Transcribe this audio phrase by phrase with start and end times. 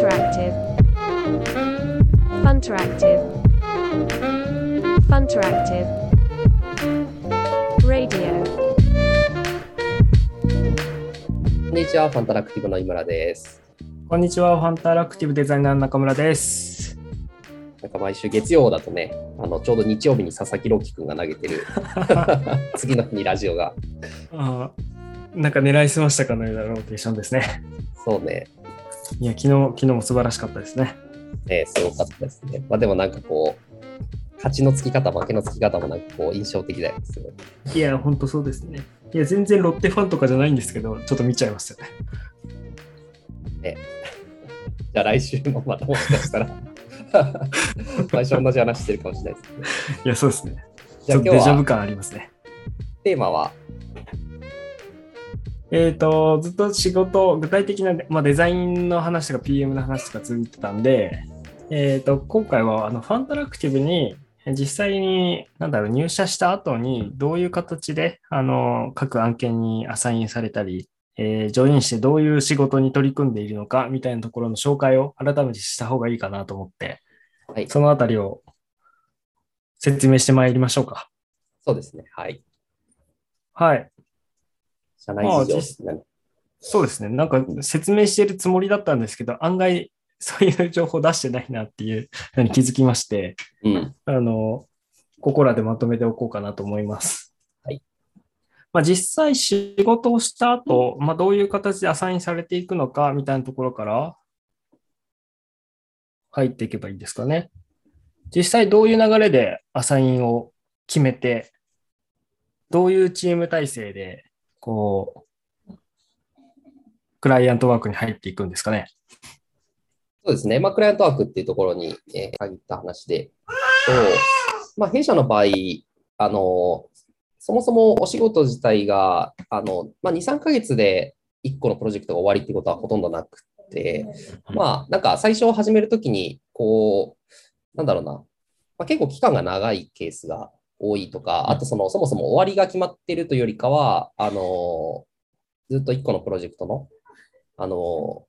[0.00, 0.54] Funteractive.
[2.42, 3.20] Funteractive.
[5.10, 5.86] Funteractive.
[7.84, 8.44] Radio.
[11.68, 13.60] こんにちは、ファンタラクティブの井村です。
[14.08, 16.98] こんにちは、ファンタラクティブデザイナーの中村です。
[17.82, 21.66] なんか毎週月曜だとね、あのちょうど日曜日に佐々木朗希くんが投げてる
[22.76, 23.74] 次の日にラジオが、
[24.32, 27.62] あーなんか狙いすましたかのようなローテーションですね。
[28.02, 28.46] そうね、
[29.18, 30.94] いや、昨日、昨日も素晴らしかったですね。
[31.48, 32.62] えーすごかったですね。
[32.68, 37.04] まあでもなんかこう、勝ちのつき方、負けのつき方もなんかこう印象的だよね。
[37.04, 37.32] すごい
[37.78, 38.80] いや、ほんとそうですね。
[39.12, 41.78] いや、全然ロッテファンとかじゃないんですけど、ちょっと見ちゃいますよ
[43.62, 43.76] ね。
[44.92, 46.48] じゃあ来週もまたもしかしたら、
[48.12, 49.98] 毎週同じ話してるかもしれないですね。
[50.04, 50.64] いや、そうですね。
[51.06, 52.30] じゃあ今日ちょっとデジャブは感ありますね。
[53.04, 53.52] テーマは、
[55.72, 61.24] えっ、と、ずっと仕事、具体的な、まあ、デザインの話とか PM の話とか続いてたんで、
[61.70, 77.00] えっ、と、今回はあのファンタラクティブに実際に、なんだろう、入社した後にどういう形で、あの、各案件にアサインされたり、えー、ジョインしてどういう仕事に取り組んでいるのかみたいなところの紹介を改めてした方がいいかなと思って、
[77.46, 78.42] はい、そのあたりを
[79.78, 81.10] 説明してまいりましょうか。
[81.62, 82.42] そうですね、はい。
[83.52, 83.90] はい。
[85.00, 86.00] 社内事情ですね。
[86.60, 87.08] そうですね。
[87.08, 93.96] なんか説明してるつもりだったんですけど、案外そういう情報出してないなっていうのに気づきまして、うん。
[94.04, 94.66] あの、
[95.20, 97.34] ここらでまとめておこうかなと思います。
[97.64, 97.82] はい。
[98.72, 104.16] まあ、実際仕事をした後、まあ、どういう形でアサインされていくのかみたいなところから
[106.30, 107.50] 入っていけばいいですかね。
[108.34, 110.52] 実際どういう流れでアサインを
[110.86, 111.50] 決めて、
[112.68, 114.24] どういうチーム体制で、
[114.60, 115.26] こ
[115.68, 115.74] う、
[117.20, 118.86] クライアントワークに入っていくんですかね。
[120.24, 120.60] そうですね。
[120.60, 123.30] まあ、クライアントワークっていうところに、えー限った話で、
[124.76, 125.44] まあ、弊社の場合、
[126.18, 126.86] あの、
[127.38, 134.06] そもそもお仕事自体が、あの、まあ、2、3ヶ月で1個のプロジェクトが終わりっていうことはほとんどなくて、
[134.54, 138.24] まあ、なんか最初始めるときに、こう、なんだろうな、ま
[138.78, 145.04] あ、結構期間が長いケースが多いとか、あとその、そもそも終わりが決まってるというよりかは、あの、
[145.68, 146.88] ずっと1個のプロジェクトの、
[147.58, 148.24] あの、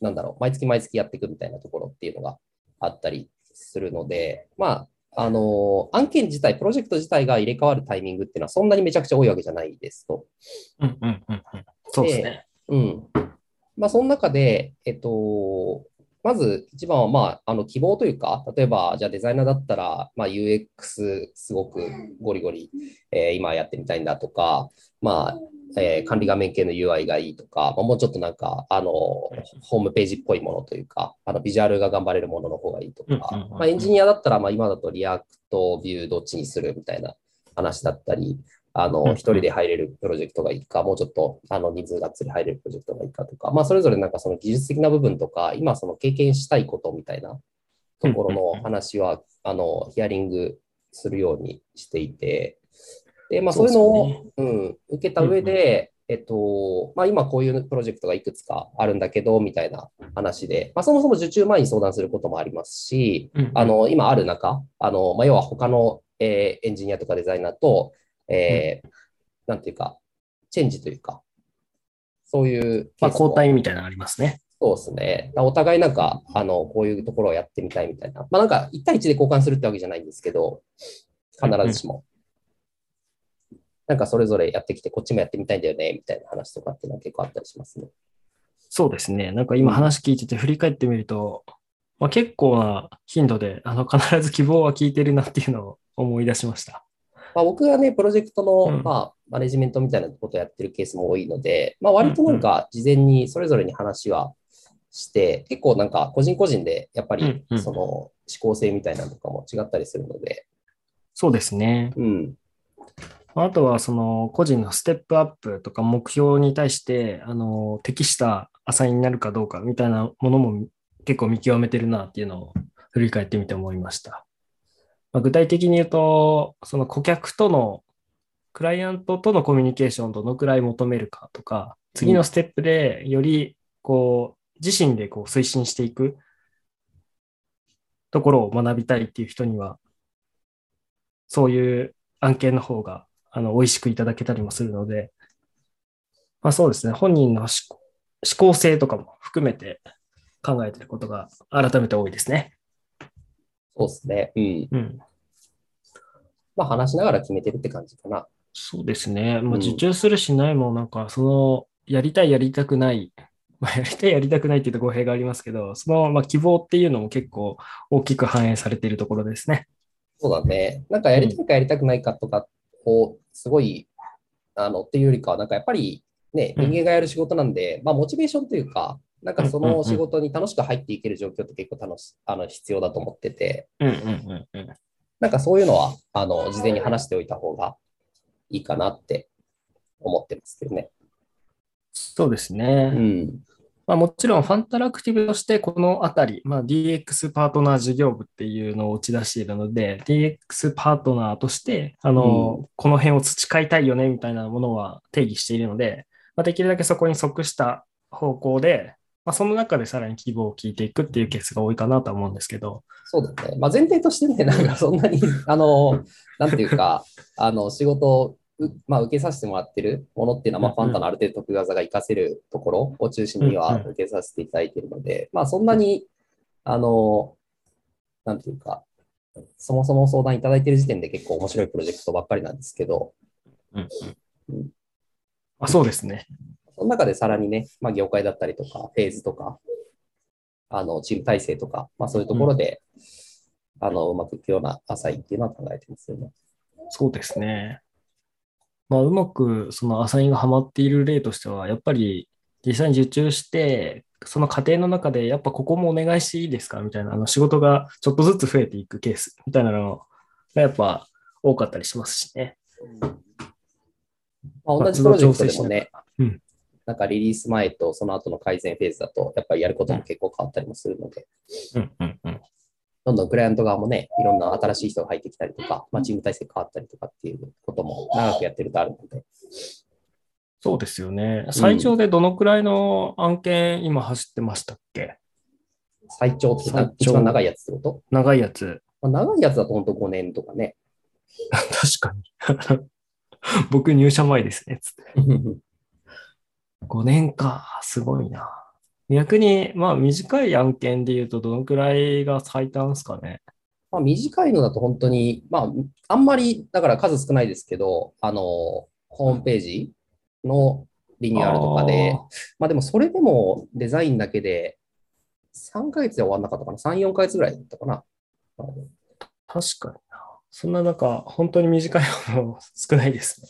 [0.00, 2.38] なんだろう、毎月毎月やっていくみたいなところっていうのが
[2.78, 10.26] あったりするので、まあ、あの、案件自体、プロジェクト自体が入れ替わるタイミングっていうのはそんなにめちゃくちゃ多いわけじゃないですと。
[10.80, 11.42] うんうんうんうん。
[11.88, 12.46] そうですね。
[12.68, 13.08] うん。
[13.78, 15.86] まあ、その中で、えっと、
[16.26, 20.66] まず一番は、まあ、あの希望というか、例えば、じゃあデザイナーだったら、まあ、UX
[21.36, 21.88] すごく
[22.20, 22.68] ゴリゴリ、
[23.12, 24.68] えー今やってみたいんだとか、
[25.00, 37.14] まあ、えー管理画面系の UI がいいとか、まあ、もうちょっとなんか、あの、ホームページっぽいものというか、あのビジュアルが頑張れるものの方がいいとか、まあ、エンジニアだったら、まあ、今だと React、Vue どっちにするみたいな
[37.54, 38.36] 話だったり、
[38.78, 47.40] あの、一人で入れるプロジェクトがいいか、もうちょっと、あの、人数がっつり入れるプロジェクトがいいかとか、まあ、それぞれなんかその技術的な部分とか、今その経験したいことみたいな
[48.00, 50.58] ところの話は、あの、ヒアリング
[50.92, 52.58] するようにしていて、
[53.30, 67.92] で、まあ、そういうのを、うん、受けた上で、えっと、まあ、今こういうプロジェクトがいくつかあるんだけど、みたいな話で、まあ、そもそも受注前に相談することもありますし、あの、今ある中、あの、まあ、要は他の、えーエンジニアとかデザイナーと、
[68.28, 68.88] えー
[69.46, 69.98] なんていうか、
[70.50, 71.22] チェンジというか、
[72.24, 74.40] そういうまあ、交代みたいなのありますね。
[74.60, 75.32] そうですね。
[75.36, 78.26] お互いなんか、あの、こういうところをやってみたいみたいな。
[78.30, 80.62] まあなんか、1対1で交換するってわけじゃないんですけど、
[81.40, 82.04] 必ずしも。
[83.86, 87.88] なんかそれぞれやってきて、こっちもやってみたいんだよね、みたいな話とかっていうのは結構あったりしますね。
[88.68, 89.30] そうですね。
[89.30, 91.44] なんか今話聞いてて振り返ってみると、
[91.98, 96.85] まあ、結構な頻度で、あの、必ず希望は聞いてるなっていうのを思い出しました。
[97.36, 98.82] まあ、僕がね、プロジェクトの、うん。
[98.82, 104.32] まあ、マネジメントみたいなことをやってるケースも多いので、まあ、割となんか事前にそれぞれに話は
[104.90, 110.46] して、結構なんか個人個人でやっぱりその思考性みたいなのとかも違ったりするので、
[111.12, 111.92] そうですね。
[111.96, 112.34] うん、
[113.34, 120.66] あとは、その、個人のステップアップとか目標に対して、あの、適したアサインになるかどうかみたいなものも
[121.04, 122.54] 結構見極めてるなっていうのを
[122.92, 124.25] 振り返ってみて思いました。
[125.16, 127.82] まあ、具体的に言うと、その顧客との、
[128.52, 136.18] クライアントとのコミュニケーションをどのくらい求めるかとか、次のステップでより、こう、自身でこう推進していく
[138.10, 139.78] ところを学びたいっていう人には、
[141.28, 145.12] そういう案件の方が、あの、美味しくいただけたりもするので、
[146.42, 147.48] まあそうですね、本人の思
[148.36, 149.80] 考性とかも含めて
[150.42, 152.55] 考えてることが改めて多いですね。
[153.76, 154.32] そうですね。
[154.34, 154.68] うん。
[154.70, 154.98] うん。
[156.56, 158.26] まあ話しながら決めてるって感じかな。
[158.52, 159.42] そうですね。
[159.42, 163.12] まあ、うん受注するしないも、なんか、その、やりたい、やりたくない、
[163.60, 167.58] まあ、やりたい、やりたくないっていうと語弊がありますけど、その、まあ、希望っていうのも結構
[167.90, 169.68] 大きく反映されているところですね。
[170.18, 170.84] そうだね。
[170.88, 172.46] なんかやりたいかやりたくないかとか
[172.86, 173.86] を、すごい、
[174.54, 176.02] あの、っていうよりかは、なんかやっぱり
[176.32, 183.98] ね、うん人間がやる仕事なんで、まあ、モチベーションというか、なんかそうんうんうんの仕事に楽しく入っていける状況って結構楽し、あの、必要だと思ってて、うんうんう
[184.34, 184.68] んうん。
[185.20, 187.76] なんかそういうのは、あの、事前に話しておいた方が
[188.50, 189.28] いいかなって
[190.00, 190.90] 思ってますけどね。
[191.92, 192.92] そうですね。
[192.94, 193.40] うん。
[193.86, 208.94] まあ、もちろんファンタラクティブとしてこのあたり、まあ、DX パートナー事業部っていうのを打ち出しているので、DX パートナーとして、あの、この辺を培いたいよねみたいなものは定義しているので、まあ、できるだけそこに即した方向で、
[209.26, 213.56] まあ、その中でさらに希望を聞いていくっていうケースが多いかなとは思うんですけど、そうだね。
[213.58, 216.04] まあ、前提としてね、 なんかそんなに、あの、
[216.38, 217.04] なんていうか、
[217.36, 218.36] あの、仕事
[218.86, 220.88] まあ、受けさせてもらってるものっていうのは、まあ、フうんうん。
[220.88, 223.90] ァンタのある程度得意技が活かせるところを中心にはうんうん。
[223.90, 226.06] 受けさせていただいているので、まあ、そんなに、
[226.64, 227.36] あの、
[228.24, 228.84] なんていうか、
[229.58, 233.12] そもそも相談いただいている時点で結構面白いプロジェクトばっかりなんですけど、
[235.58, 236.26] あそうですね。
[236.76, 239.58] その中でさらにね、まあ、業界だったりとか、フェーズとか、
[240.68, 242.82] あの、チーム体制とか、まあ、そういうところで、
[243.80, 246.32] あの、うまくいくような浅いっていうのは考えてますよね。
[246.90, 247.80] そうですね。
[248.88, 252.28] まあ、うまくそのアサインがハマっている例としては、やっぱり
[252.64, 256.80] 実際に受注して、その過程の中で、やっぱここもお願いしていいですか？
[256.80, 260.02] みたいな、あの仕事がちょっとずつ増えていくケースみたいなの
[260.54, 261.06] がやっぱ
[261.42, 262.56] 多かったりしますしね。
[264.64, 266.40] まあ、同じプロジェクトでもね、うん
[266.86, 271.26] なんかリリース前とその後の改善フェーズだと、やっぱりやることも結構変わったりもするので、
[271.74, 272.40] うんうんうん。
[273.04, 279.24] どんどんクライアント側もね、いろんな新しい人が入ってきたりとか、まあ、チーム体制変わったりとかっていうことも長くやってるとあるので、
[280.60, 281.46] そうですよね。
[281.50, 285.18] 最長でどのくらいの案件今走ってましたっけ？
[286.18, 288.82] 最長って最長一番長いやつってこと、長いやつ。
[289.02, 290.76] まあ、長いやつだと本当5年とかね。
[291.50, 292.12] 確か
[292.78, 292.88] に。
[293.70, 294.80] 僕入社前ですね。
[294.82, 295.02] つって
[296.82, 297.80] 5年か。
[297.82, 298.48] すごいな。
[299.08, 303.40] 逆に、まあ短い案件で言うとどのくらいが最短ですかね？
[303.90, 305.72] まあ、短いのだと本当に、まあ、
[306.08, 308.42] あんまり、だから数少ないですけど、あの、
[309.08, 309.92] ホームページ
[310.44, 310.86] の
[311.20, 312.18] リニューアルとかで、あー
[312.58, 314.76] まあでもそれでもデザインだけで
[315.54, 318.02] 3ヶ月で終わんなかったかな ?3、4ヶ月ぐらいだったかな？
[319.46, 320.20] 確かにな。
[320.50, 322.02] そんな中、本当に短い
[322.34, 323.48] もの少ないですね。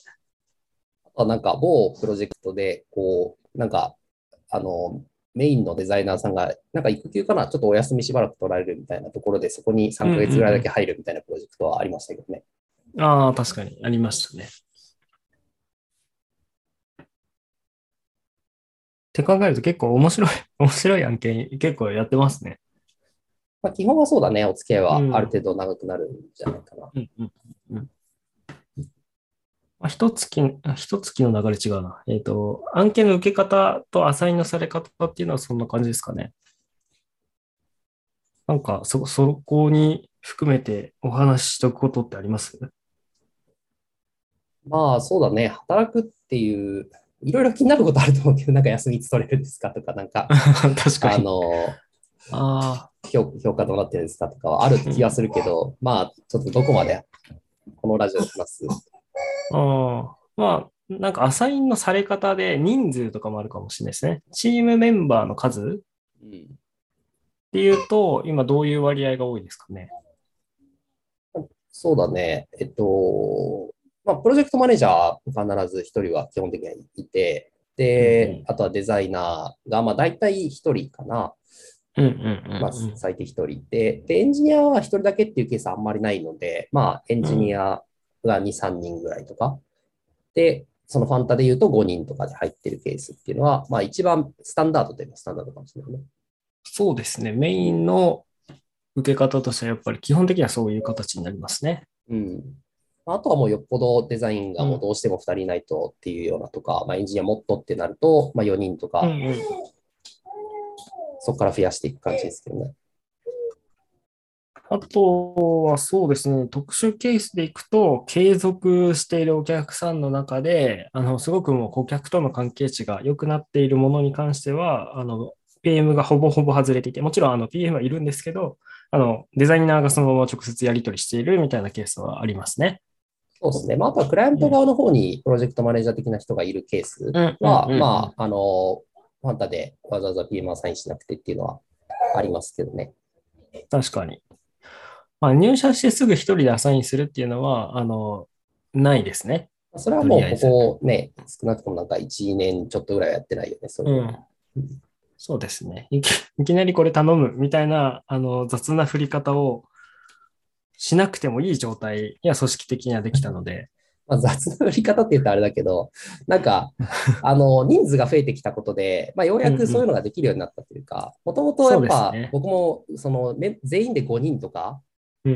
[1.16, 3.96] はなんか某プロジェクトで、こう、なんか、
[4.50, 5.02] あの、
[5.34, 12.44] メインのデザイナーさんが、なんか育休かなちょっとお休みしばらく取られるみたいなところで、そこに3ヶ月ぐらいだけ入るみたいなプロジェクトはありましたけどね。
[12.98, 14.44] ああ、確かにありましたね。
[14.44, 14.48] っ
[19.12, 22.60] て考えると結構面白い、 面白い案件結構やってますね。
[23.62, 24.44] まあ基本はそうだね。
[24.44, 26.90] お付き合いはうんある程度長くなるんじゃないかな。
[26.94, 27.32] うんうん
[27.70, 27.90] うん
[29.78, 30.40] まあ、一月、
[30.74, 32.02] 一月の流れ違うな。
[32.06, 36.32] えっ、と、案件の受け方とアサインのされ方っていうのはそんな感じですかね。
[38.46, 42.58] なんか、そ、そこに含めてお話ししておくことってあります？
[44.64, 45.48] まあそうだね。
[45.48, 46.90] 働くっていう、
[47.22, 50.28] いろいろ気になることあると思うけど、なんか休みいつ取れるんですかとか、なんか、
[50.76, 51.14] 確かに。
[51.14, 51.40] あの、
[52.32, 57.04] あ評評価どうなってるんですかとかはある気がするけど、まあちょっとどこまで
[57.76, 58.95] このラジオで話す。
[59.52, 60.16] あ。
[60.36, 64.22] まあ、なんかアサインのされ方で人数とかもあるかもしれないですね。
[64.32, 69.88] チームメンバーの数うんっていうと、今どういう割合が多いですかね？
[71.70, 72.48] そうだね。
[72.58, 73.70] えっと、
[74.04, 81.34] まあ、プロジェクトマネージャー必ず一人は基本的にはいて、で、あとはデザイナーが、まあ、大体一人かな。
[81.96, 82.60] うんうんうん、うん。
[82.60, 87.82] まあ、最低一人で、で、エンジニアは一人だけっていうケースはあんまりないので、まあ、エンジニア
[88.26, 89.58] が2、3人ぐらいとか。
[90.34, 96.00] で、そのファンタで言うと5人とかで入ってるケースっていうのは、まあ、一番スタンダードといえばスタンダードかもしれないね。
[96.64, 97.32] そうですね。
[97.32, 98.24] メインの
[98.94, 101.84] 受け方としてはやっぱり基本的にはそういう形になりますね。
[102.08, 102.42] うん。
[103.06, 109.36] あとはもうよっぽどデザインがもうどうしても2人いないとっていうようなとか、まあ、エンジニアもっとってなると、まあ、4人とか、うんうん
[111.26, 112.72] そこから増やしていく感じですけどね。
[114.68, 125.32] あとはそうですね、特殊ケースでいくと、継続しているお客さんの中で、あの、すごくもう顧客との関係値が良くなっているものに関しては、あの、
[125.62, 128.56] PM がほぼほぼ外れていて、もちろんあの PM はいるんですけど、
[128.92, 132.80] あのデザイナーがそのまま直接やり取りしているみたいなケースはありますね。
[133.40, 133.76] そうですね。
[133.76, 138.82] まあ、あとはクライアント側の方にプロジェクトマネージャー的な人がいるケースは、まあ、あの、
[139.20, 141.60] ファンタでわざわざ PM アサインしなくてっていうのは
[142.14, 142.92] ありますけどね。
[143.70, 144.22] 確かに。
[145.20, 148.28] まあ、入社してすぐ一人でアサインするっていうのは、あの、
[148.74, 149.48] ないですね。
[149.76, 154.18] それはもうここね、少なくともなんか1年ちょっとぐらいやってないよね、そういう、
[154.56, 154.66] うん。
[155.18, 156.10] そうですねいき。
[156.38, 159.64] いきなりこれ頼むみたいなあの雑な振り方を
[160.76, 163.70] しなくてもいい状態や組織的にはできたので。
[164.08, 165.90] まあ、雑な振り方って言うとあれだけど、
[166.28, 166.70] なんか、
[167.22, 174.80] あの、人数が増えてきたことで、まあ、ようやくそういうのができるようになったというか、もともとやっぱ、僕も、その、全員で5人とか、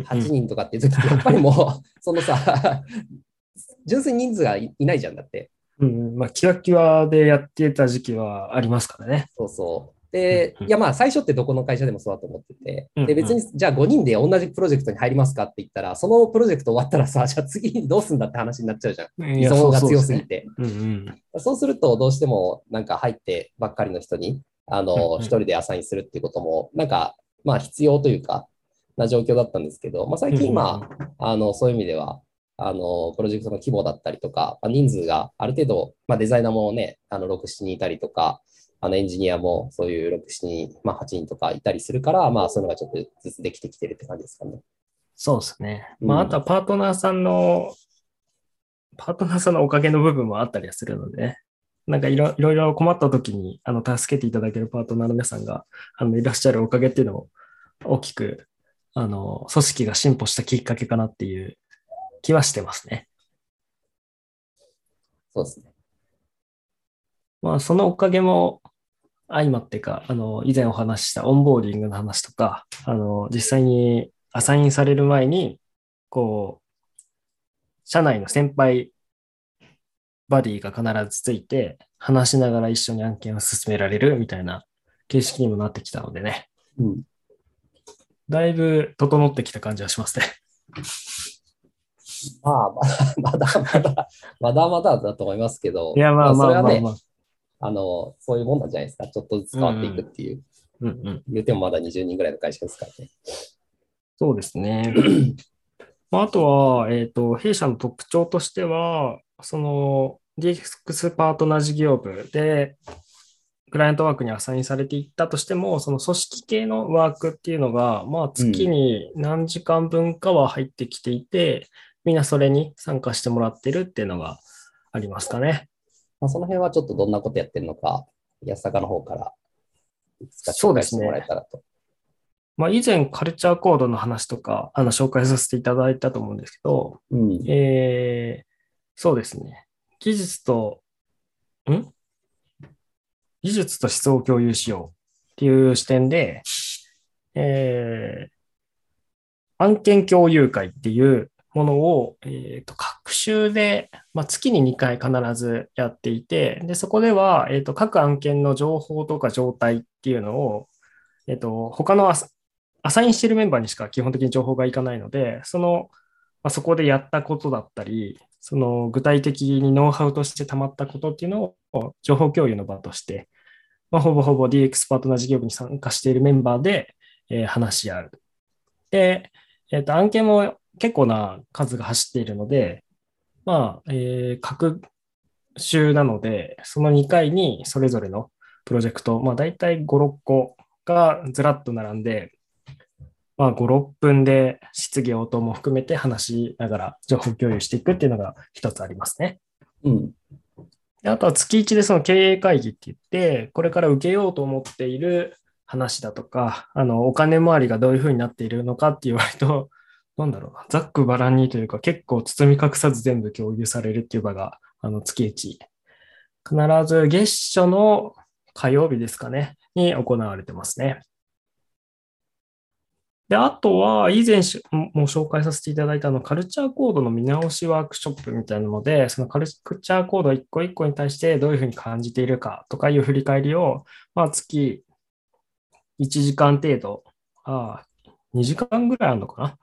[0.05, 1.55] 8人とかっていう時って、やっぱりもう、
[2.01, 2.83] そのさ、
[3.87, 5.51] 純粋に人数がいないじゃんだって。
[5.79, 9.27] うん、まあ、キワキワでやってた時期はありますからね。
[9.37, 10.01] そうそう。
[10.13, 19.39] で、いやまあ最初ってどこの会社でもそうだと思ってて、で別にじゃあ5人で同じプロジェクトに入りますかって言ったら、そのプロジェクト終わったらさ、じゃあ次にどうすんだって話になっちゃうじゃん。
[19.39, 20.47] 依存が強すぎて。
[21.39, 28.47] そうするとどうしてもなんか入ってばっかりの人に、あの、一人でアサインするっていうことも、なんかまあ必要というか、
[28.97, 32.21] な状況だったんですけど、まあ最近まあ、あの、そういう意味では、
[32.57, 38.43] あの、プロジェクトの規模だったりとか、まあ、人数がある程度、まあ、デザイナーもね、あの、6、7人いたりとか、
[38.83, 44.61] あのエンジニアもそういう6、7人、まあ、8人とかいたりするから、まあ、そういうのがちょっとずつできてきてるって感じですかね。
[45.17, 45.97] そうですね。
[46.01, 47.75] まあ、あとはパートナーさんの、
[48.97, 51.37] パートナーさんのおかげの部分もあったりはするので、
[51.87, 55.65] なんかいろいろ困った時にあの助けていただけるパートナーの皆さんが
[55.97, 57.29] あのいらっしゃるおかげっていうのも
[57.85, 58.47] 大きく
[58.95, 61.57] あの組織が進歩したきっかけかなっていう
[62.23, 63.09] 気はしてますね。
[65.33, 65.73] そうですね。
[67.43, 68.61] まあそのおかげも
[69.29, 75.61] 相まってか、あの、以前お話ししたオンボーディングの話とか、あの、実際にアサインされる前に、
[76.09, 77.01] こう、
[77.85, 78.93] 社内の先輩
[80.29, 84.65] バディが必ずついて、話しながら一緒に案件を進められるみたいな
[85.09, 86.49] 形式にもなってきたのでね。
[86.79, 87.03] うん。
[88.31, 90.25] だいぶ整ってきた感じはしますね。
[92.43, 92.73] まあ、
[93.21, 94.09] まだまだ、
[94.41, 96.95] まだまだだと思いますけど、いや、まあまあまあ、ま
[97.61, 99.09] あ、の、そういうもんなんじゃないですか。
[99.09, 100.43] ちょっとずつ変わっていくっていう。
[100.81, 103.11] うんうん、言うてもまだ20人ぐらいの会社ですからね。
[104.19, 104.95] そうですね。
[106.11, 112.77] まあ、あとは、えっ、ー、と、弊社の特徴としては、その DX パートナー事業部で、
[113.71, 121.67] クライアントワークにアサインされていったとしても、その組織系のワークっていうのが、まあ、月に何時間分かは入ってきていて、うん、
[122.07, 124.39] みんなそれに参加してもらってるっていうのが
[124.93, 125.69] ありますかね。
[126.21, 128.07] まあ、その辺はちょっとどんなことやってるのか、
[128.45, 129.33] 安坂の方から
[130.21, 131.63] いくつか紹介してもらえたらと。
[132.57, 138.45] まあ、以前カルチャーコードの話とかあの紹介させていただいたと思うんですけど、うん、えー、
[138.97, 139.67] そうですね。
[139.99, 140.83] 技術と、
[141.71, 141.87] ん？
[143.43, 146.43] 技術と思想を共有しようっていう視点で、
[147.35, 160.69] えー、案件共有会っていうものを、えーと、各週で、まあ、月に2回必ずやっていて、でそこでは、えーと、各案件の情報とか状態っていうのを、
[161.27, 162.11] えーと、他の
[162.83, 165.89] アサインしているメンバーにしか基本的に情報がいかないので、その、
[166.43, 171.57] まあ、そこでやったことだったり、その具体的にノウハウとしてたまったことっていうのを
[172.03, 173.29] 情報共有の場として、
[173.91, 176.95] まあ、ほぼほぼ DX パートナー事業部に参加しているメンバーで、
[177.29, 178.11] えー、話し合う。
[178.91, 179.31] で、
[179.73, 182.85] え、ー、と、案件も結構な数が走っているので、
[183.45, 184.81] まあ、えー、各
[185.57, 188.31] 週なので、その2回にそれぞれの
[188.65, 192.33] プロジェクト、まあ大体5、6個がずらっと並んで、
[193.37, 199.41] まあ5、6分で質疑応答も含めて話しながら情報共有していくっていうのが一つありますね。
[199.85, 200.11] うん。
[201.05, 209.71] あとは月1でその経営会議って言って、これから受けようと思っている話だとか、あの、お金回りがどういうふうになっているのかっていう割と
[210.19, 215.59] なんだろうな、ざっくばらんにというか、結構包み隠さず全部共有されるっていう場が、あの、月一。
[216.49, 218.15] 必ず月初の
[218.55, 221.01] 火曜日ですかね、に行われてますね。
[223.31, 224.39] で、あとは、以前
[224.93, 233.85] も紹介させていただいたの、カルチャーコードの見直しワークショップみたいなので、そのカルチャーコード一個一個に対してどういうふうに感じているかとかいう振り返りを、
[234.17, 234.83] まあ、月
[236.01, 237.05] 1時間程度、
[237.45, 237.85] あ
[238.35, 239.57] 2時間ぐらいあるのかな？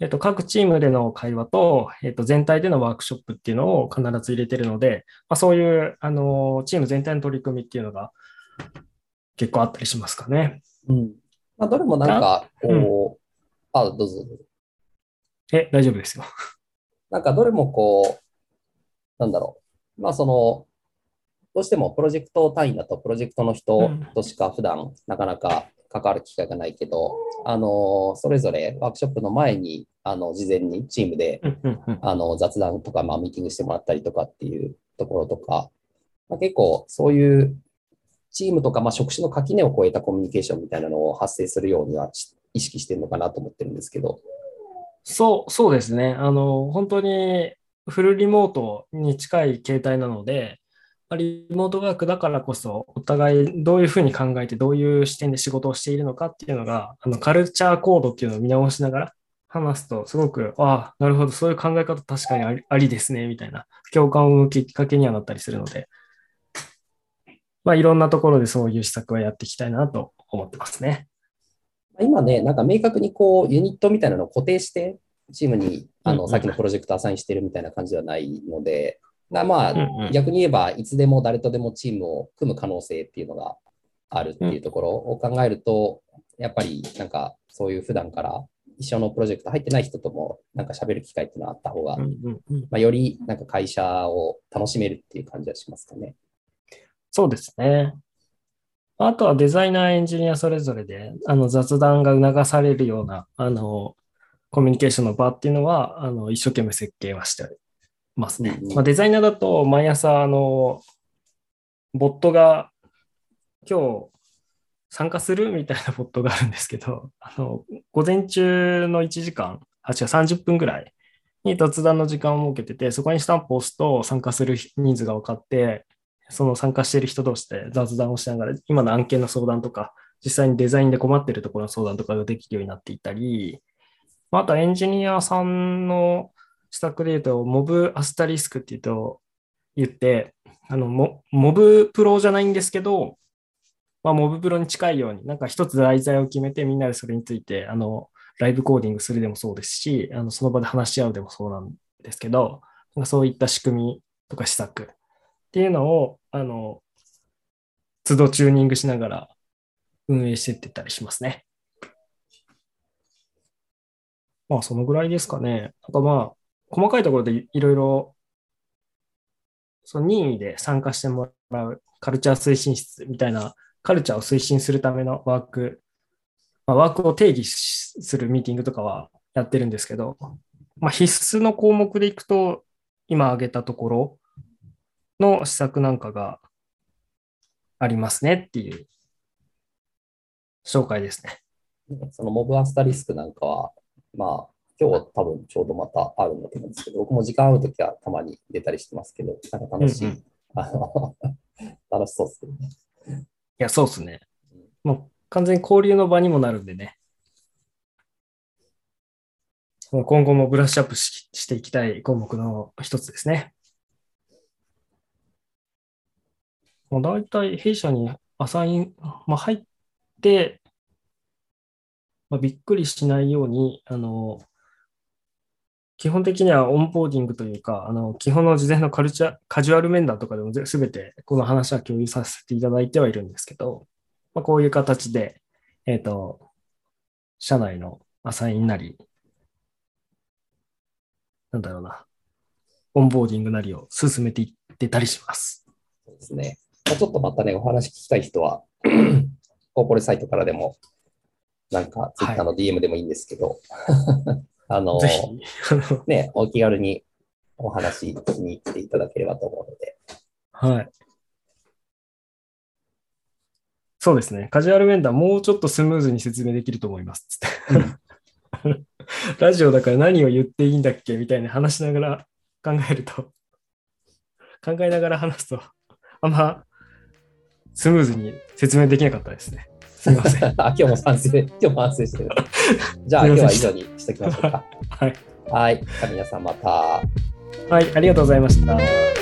[0.00, 8.12] えっと、各チームでの会話と、えっと、全体でのワークショップっていうのを必ず入れてるので、まあ、そういう、あの、チーム全体の取り組みっていうのが、
[9.36, 10.62] 結構あったりしますかね。
[10.88, 11.19] うん。
[11.60, 13.20] まあ、どれもなんか、こう、
[13.74, 14.44] あ、どうぞどうぞ。
[15.52, 16.24] え、大丈夫ですよ。
[17.10, 18.22] なんかどれもこう、
[19.18, 19.58] なんだろ
[19.98, 20.02] う。
[20.02, 20.66] まあその、
[21.54, 31.42] どうしてもプロジェクト単位だとプロジェクトの人としか普段なかなか関わる機会がないけど、あの、それぞれワークショップの前に、あの、事前にチームで、
[32.00, 35.70] あの、雑談とか、まあミーティングしてもらったりとかっていうところとか、
[36.30, 37.56] まあ、結構そういう
[38.30, 42.10] チームとか、まあ職種の垣根を越えたコミュニケーションみたいなのを発生するようには
[42.54, 44.20] 意識してるのかなと思ってるんですけど、
[45.04, 46.14] そう、そうですね。
[46.18, 47.52] あの、本当に
[47.88, 50.60] フルリモートに近い形態なので、
[51.16, 59.12] リモートワークだからこそ、お互いどういうふうに考えて、どういう視点で仕事をしているのかっていうのが、あのカルチャーコードっていうのを見直しながら
[59.48, 65.88] 話すと、すごく、ああ、なるほど、そういう考え方確かにありありですね、みたいな共感を生むきっかけにはなったりするので、
[67.64, 71.08] まあ、いろんなところでそういう施策はやっていきたいなと思ってますね。
[72.00, 74.98] 今ね、なんか明確にこう、ユニットみたいなのを固定して、
[75.32, 78.98] チームに、あの、さっきのプロジェクトアサインしてるみたいな感じではないので、
[79.30, 83.56] なまあ、逆に言えば、いつでも誰とでもチームを組む可能性っていうのが
[84.08, 86.02] あるっていうところを考えると、
[86.38, 88.44] やっぱりなんかそういう普段から
[88.78, 92.06] 一緒のプロジェクト入ってない人ともなんか喋る機会っていうのはあった方が、ま
[92.72, 96.14] あ、よりなんか会社を楽しめるっていう感じはしますかね。
[97.10, 97.94] そうですね。
[98.98, 103.96] あとはデザイナー、エンジニアそれぞれであの雑談が促されるようなあの
[104.50, 107.56] コミュニケーションの場っていうのはあの一生懸命設計はして
[108.16, 108.58] ますね。
[108.74, 110.82] まあ、デザイナーだと毎朝あの
[111.94, 112.70] ボットが
[113.68, 114.10] 今日
[114.90, 120.92] 参加するみたいなボットがあるんですけど、あの午前中の1時間、あ、違う、30分ぐらい
[121.44, 125.86] に雑談の時間を設けてて、そこにスタンプを押すと参加する人数が分かって、
[126.30, 129.92] その参加している人同士で雑談をしながら、今の案件の相談とか、
[130.24, 133.60] 実際にデザインで困っているところの相談とかができるようになっていたり、
[134.30, 136.30] まああとエンジニアさんの
[136.70, 139.20] 施策で言うと、モブアスタリスクって言うと、
[139.76, 140.34] 言って、
[140.68, 143.18] あの、モモブプロじゃないんですけど、
[144.02, 148.08] まあ、モブプロに近いように、なんか一つ題材を決めて、みんなでそれについて、あの、
[148.40, 151.70] ライブコーディングするでもそうですし、あのその場で話し合うでもそうなん
[152.02, 152.62] ですけど、
[153.04, 154.86] そういった仕組みとか施策っ
[155.52, 156.82] ていうのを、あの、
[158.04, 159.28] 都度チューニングしながら
[160.08, 161.44] 運営してってたりしますね。
[164.48, 165.72] まあ、そのぐらいですかね。
[165.82, 166.36] あとまあ、
[166.70, 168.16] 細かいところでいろいろ、
[169.84, 175.82] その任意で参加してもらうカルチャー推進室みたいな、カルチャーを推進するためのワーク、
[176.66, 180.16] まあ、ワークを定義するミーティングとかはやってるんですけど、
[180.76, 181.04] まあ、必
[181.38, 182.64] 須の項目でいくと、
[183.08, 184.19] 今挙げたところ
[185.20, 186.40] の施策なんかが
[187.78, 188.86] ありますねっていう
[190.66, 191.40] 紹介ですね。
[192.12, 193.72] そのモブアスタリスクなんかは、
[194.16, 201.16] まあ、今日多分ちょうどまたあるんだと思うんですけど、僕も時間あるときはたまに出たりしてますけど、なんか楽しい、うんうんあの
[201.90, 202.46] 楽しそうです
[203.08, 203.20] ね。
[203.20, 203.24] い
[203.58, 204.20] や、そうですね。
[204.82, 206.96] もう完全に交流の場にもなるんでね。
[209.92, 213.54] 今後もブラッシュアップししていきたい項目の一つですね。
[216.90, 218.94] もう大体弊社にアサイン、
[219.26, 219.62] まあ、入っ
[220.20, 220.60] て、
[222.28, 224.40] まあ、びっくりしないように、あの、
[225.96, 233.86] 基本的にはオンボーディングというか、あの、基本の事前のカルチャ、カジュアル面談とかでもすべてこの話は共有させていただいてはいるんですけど、
[234.32, 235.42] まあ、こういう形で、
[235.86, 236.50] えっ、と、
[237.38, 238.96] 社内のアサインなり、
[241.52, 242.06] なんだろうな、
[242.94, 245.66] オンボーディングなりを進めていってたりします。
[246.06, 246.58] そうですね。
[246.90, 248.64] まあちょっとまたね、お話聞きたい人は、
[249.74, 250.76] コーポレサイトからでも、
[251.70, 253.60] なんか、ツイッターの DM でもいいんですけど、
[254.66, 255.16] あのぜ、ひ、
[255.70, 257.04] あの、ね、お気軽に
[257.56, 259.96] お話聞きに来ていただければと思うので、
[260.52, 260.90] はい。
[264.00, 264.48] そうですね。
[264.50, 267.38] カジュアル面談、もうちょっとスムーズに説明できると思います。
[269.38, 272.26] ラジオだから何を言っていいんだっけみたいな話しながら
[272.64, 273.32] 考えると、
[274.64, 275.62] 考えながら話すと、
[276.22, 276.64] あんま
[277.74, 279.68] スムーズに説明できなかったですね。
[280.00, 280.44] すみません。
[280.56, 282.30] あ、今日も反省、今日も反省してる。
[283.06, 284.64] じゃあ、今日は以上にしておきましょうか。
[284.88, 285.14] はい。
[285.50, 285.84] はい。
[286.10, 286.68] 皆さんまた。
[286.68, 289.19] はい、ありがとうございました。